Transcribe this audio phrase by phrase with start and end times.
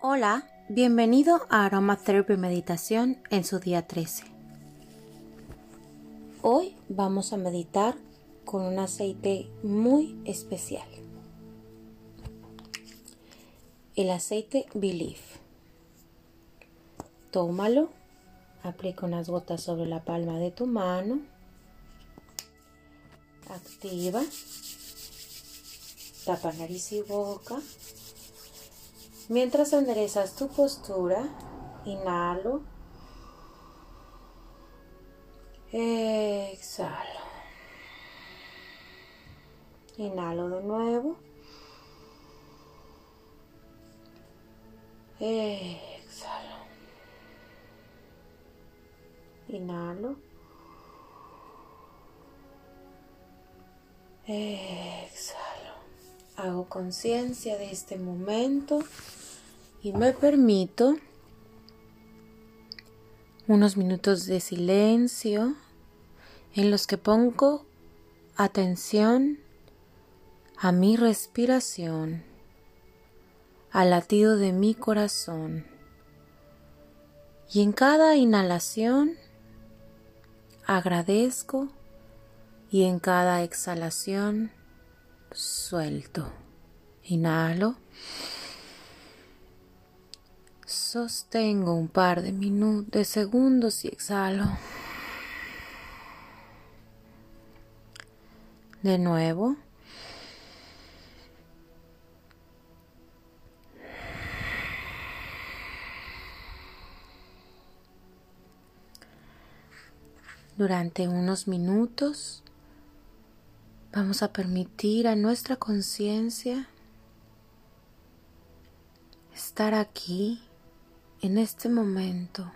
[0.00, 4.22] Hola, bienvenido a Aromatherapy Meditación en su día 13.
[6.40, 7.96] Hoy vamos a meditar
[8.44, 10.86] con un aceite muy especial.
[13.96, 15.18] El aceite Believe.
[17.32, 17.90] Tómalo,
[18.62, 21.22] aplica unas gotas sobre la palma de tu mano,
[23.50, 24.22] activa,
[26.24, 27.60] tapa nariz y boca
[29.28, 31.22] Mientras enderezas tu postura,
[31.84, 32.62] inhalo.
[35.70, 37.20] Exhalo.
[39.98, 41.16] Inhalo de nuevo.
[45.20, 46.56] Exhalo.
[49.48, 50.16] Inhalo.
[54.26, 55.74] Exhalo.
[56.36, 58.78] Hago conciencia de este momento
[59.82, 60.96] y me permito
[63.46, 65.54] unos minutos de silencio
[66.54, 67.64] en los que pongo
[68.36, 69.38] atención
[70.56, 72.24] a mi respiración,
[73.70, 75.66] al latido de mi corazón.
[77.50, 79.16] Y en cada inhalación
[80.66, 81.68] agradezco
[82.70, 84.50] y en cada exhalación
[85.32, 86.30] suelto.
[87.04, 87.76] Inhalo.
[90.68, 94.44] Sostengo un par de minutos, de segundos y exhalo.
[98.82, 99.56] De nuevo.
[110.58, 112.42] Durante unos minutos
[113.90, 116.68] vamos a permitir a nuestra conciencia
[119.32, 120.42] estar aquí
[121.20, 122.52] en este momento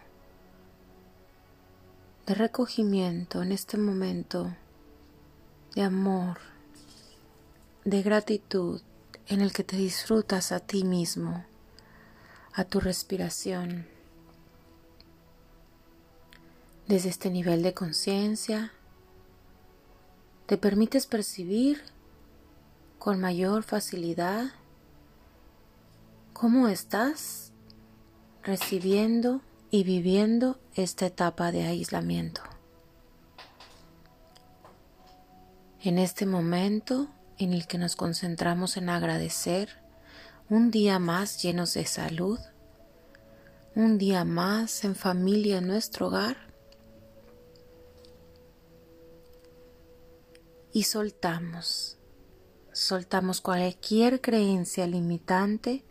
[2.27, 4.55] de recogimiento, en este momento
[5.75, 6.39] de amor,
[7.85, 8.81] de gratitud,
[9.27, 11.45] en el que te disfrutas a ti mismo,
[12.53, 13.87] a tu respiración.
[16.87, 18.73] Desde este nivel de conciencia,
[20.47, 21.83] te permites percibir
[22.99, 24.53] con mayor facilidad
[26.33, 27.52] cómo estás
[28.43, 32.43] recibiendo y viviendo esta etapa de aislamiento.
[35.81, 37.09] En este momento
[37.39, 39.81] en el que nos concentramos en agradecer
[40.49, 42.39] un día más llenos de salud,
[43.75, 46.37] un día más en familia en nuestro hogar
[50.73, 51.97] y soltamos,
[52.73, 55.85] soltamos cualquier creencia limitante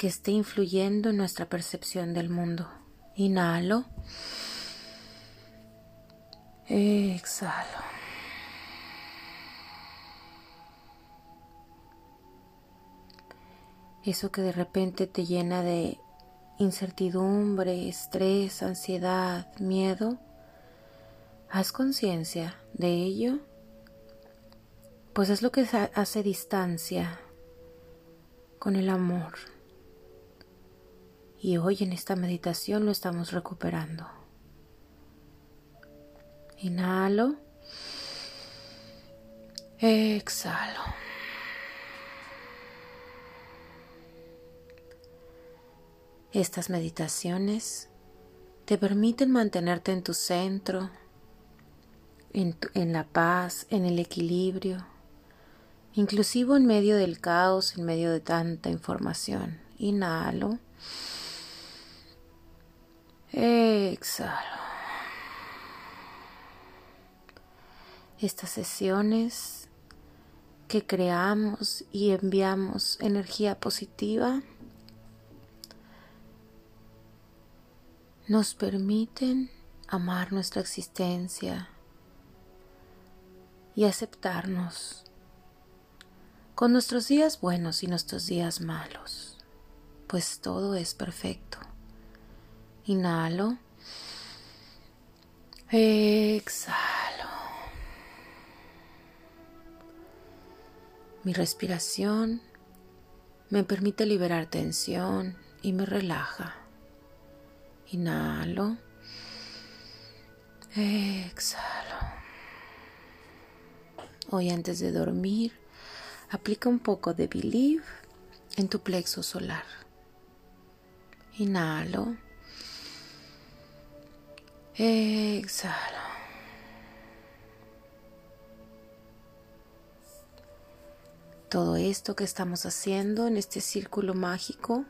[0.00, 2.66] que esté influyendo en nuestra percepción del mundo.
[3.16, 3.84] Inhalo.
[6.66, 7.84] Exhalo.
[14.02, 15.98] Eso que de repente te llena de
[16.58, 20.18] incertidumbre, estrés, ansiedad, miedo,
[21.50, 23.40] haz conciencia de ello,
[25.12, 27.20] pues es lo que hace distancia
[28.58, 29.59] con el amor
[31.42, 34.06] y hoy en esta meditación lo estamos recuperando.
[36.58, 37.36] Inhalo.
[39.78, 40.80] Exhalo.
[46.32, 47.88] Estas meditaciones
[48.66, 50.90] te permiten mantenerte en tu centro,
[52.34, 54.86] en, en, la paz, en el equilibrio,
[55.94, 59.58] inclusive en medio del caos, en medio de tanta información.
[59.78, 60.58] Inhalo.
[63.32, 64.60] Exhalo.
[68.18, 69.68] Estas sesiones
[70.68, 74.42] que creamos y enviamos energía positiva
[78.28, 79.50] nos permiten
[79.88, 81.68] amar nuestra existencia
[83.74, 85.04] y aceptarnos
[86.54, 89.38] con nuestros días buenos y nuestros días malos,
[90.06, 91.69] pues todo es perfecto.
[92.90, 93.56] Inhalo.
[95.70, 97.30] Exhalo.
[101.22, 102.42] Mi respiración
[103.48, 106.56] me permite liberar tensión y me relaja.
[107.92, 108.76] Inhalo.
[110.74, 111.94] Exhalo.
[114.30, 115.52] Hoy antes de dormir,
[116.28, 117.84] aplica un poco de Believe
[118.56, 119.64] en tu plexo solar.
[121.38, 122.16] Inhalo.
[124.82, 125.74] Exhalo.
[131.50, 134.86] Todo esto que estamos haciendo en este círculo mágico,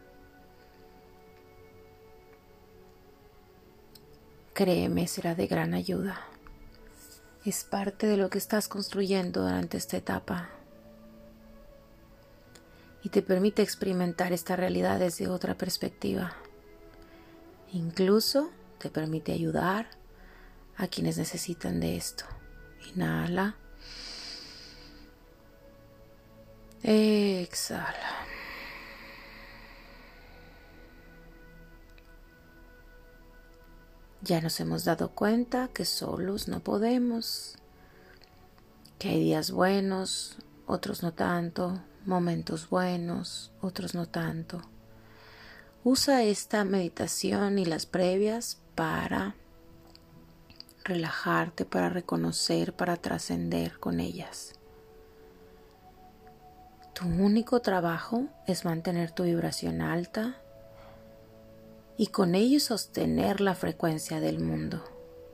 [4.55, 6.21] créeme, será de gran ayuda.
[7.45, 10.51] Es parte de lo que estás construyendo durante esta etapa
[13.03, 16.37] y te permite experimentar esta realidad desde otra perspectiva.
[17.73, 18.51] Incluso
[18.81, 19.91] te permite ayudar
[20.77, 22.25] a quienes necesitan de esto.
[22.95, 23.55] Inhala.
[26.83, 28.27] Exhala.
[34.23, 37.57] Ya nos hemos dado cuenta que solos no podemos,
[38.99, 40.37] que hay días buenos,
[40.67, 44.63] otros no tanto, momentos buenos, otros no tanto.
[45.83, 49.35] Usa esta meditación y las previas para
[50.85, 54.55] relajarte, para reconocer, para trascender con ellas.
[56.93, 60.37] Tu único trabajo es mantener tu vibración alta
[61.97, 64.85] y con ello sostener la frecuencia del mundo.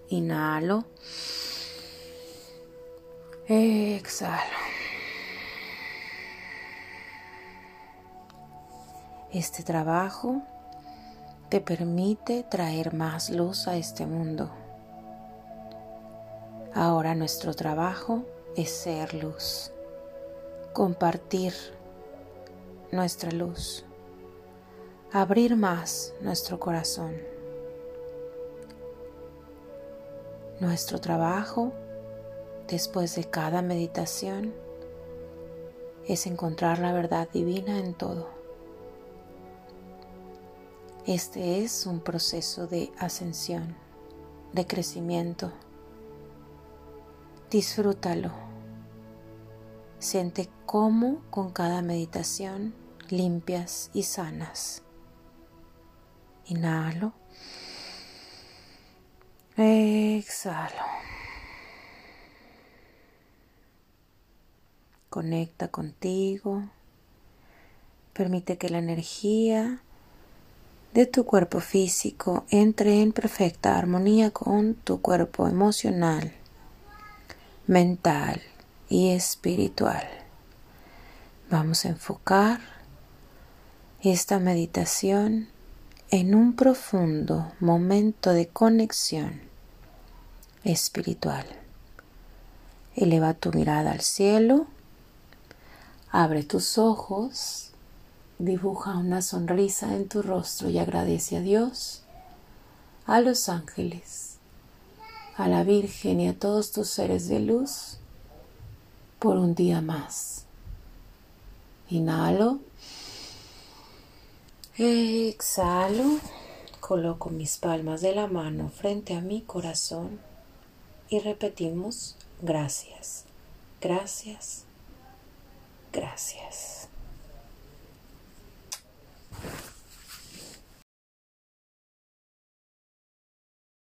[0.09, 0.85] Inhalo.
[3.49, 4.66] Exhalo.
[9.37, 10.41] Este trabajo
[11.51, 14.51] te permite traer más luz a este mundo.
[16.73, 18.23] Ahora nuestro trabajo
[18.57, 19.73] es ser luz,
[20.73, 21.53] compartir
[22.93, 23.85] nuestra luz,
[25.13, 27.15] abrir más nuestro corazón.
[30.61, 31.75] Nuestro trabajo
[32.69, 34.55] después de cada meditación
[36.09, 38.36] es encontrar la verdad divina en todo.
[41.07, 43.77] Este es un proceso de ascensión,
[44.53, 45.53] de crecimiento.
[47.49, 48.33] Disfrútalo.
[50.01, 52.75] Siente cómo con cada meditación
[53.09, 54.83] limpias y sanas.
[56.47, 57.13] Inhalo.
[59.57, 60.83] Exhalo.
[65.09, 66.65] Conecta contigo.
[68.13, 69.85] Permite que la energía
[70.97, 76.33] de tu cuerpo físico entre en perfecta armonía con tu cuerpo emocional,
[77.67, 78.41] mental
[78.89, 80.09] y espiritual.
[81.51, 82.61] Vamos a enfocar
[84.01, 85.49] esta meditación
[86.09, 89.43] en un profundo momento de conexión
[90.65, 91.45] espiritual.
[92.95, 94.67] Eleva tu mirada al cielo,
[96.11, 97.66] abre tus ojos
[98.39, 102.03] Dibuja una sonrisa en tu rostro y agradece a Dios,
[103.07, 104.37] a los ángeles,
[105.37, 107.99] a la Virgen y a todos tus seres de luz
[109.19, 110.45] por un día más.
[111.89, 112.61] Inhalo.
[114.77, 116.21] Exhalo.
[116.81, 120.21] Coloco mis palmas de la mano frente a mi corazón
[121.09, 123.25] y repetimos gracias,
[123.81, 124.65] gracias,
[125.93, 126.89] gracias.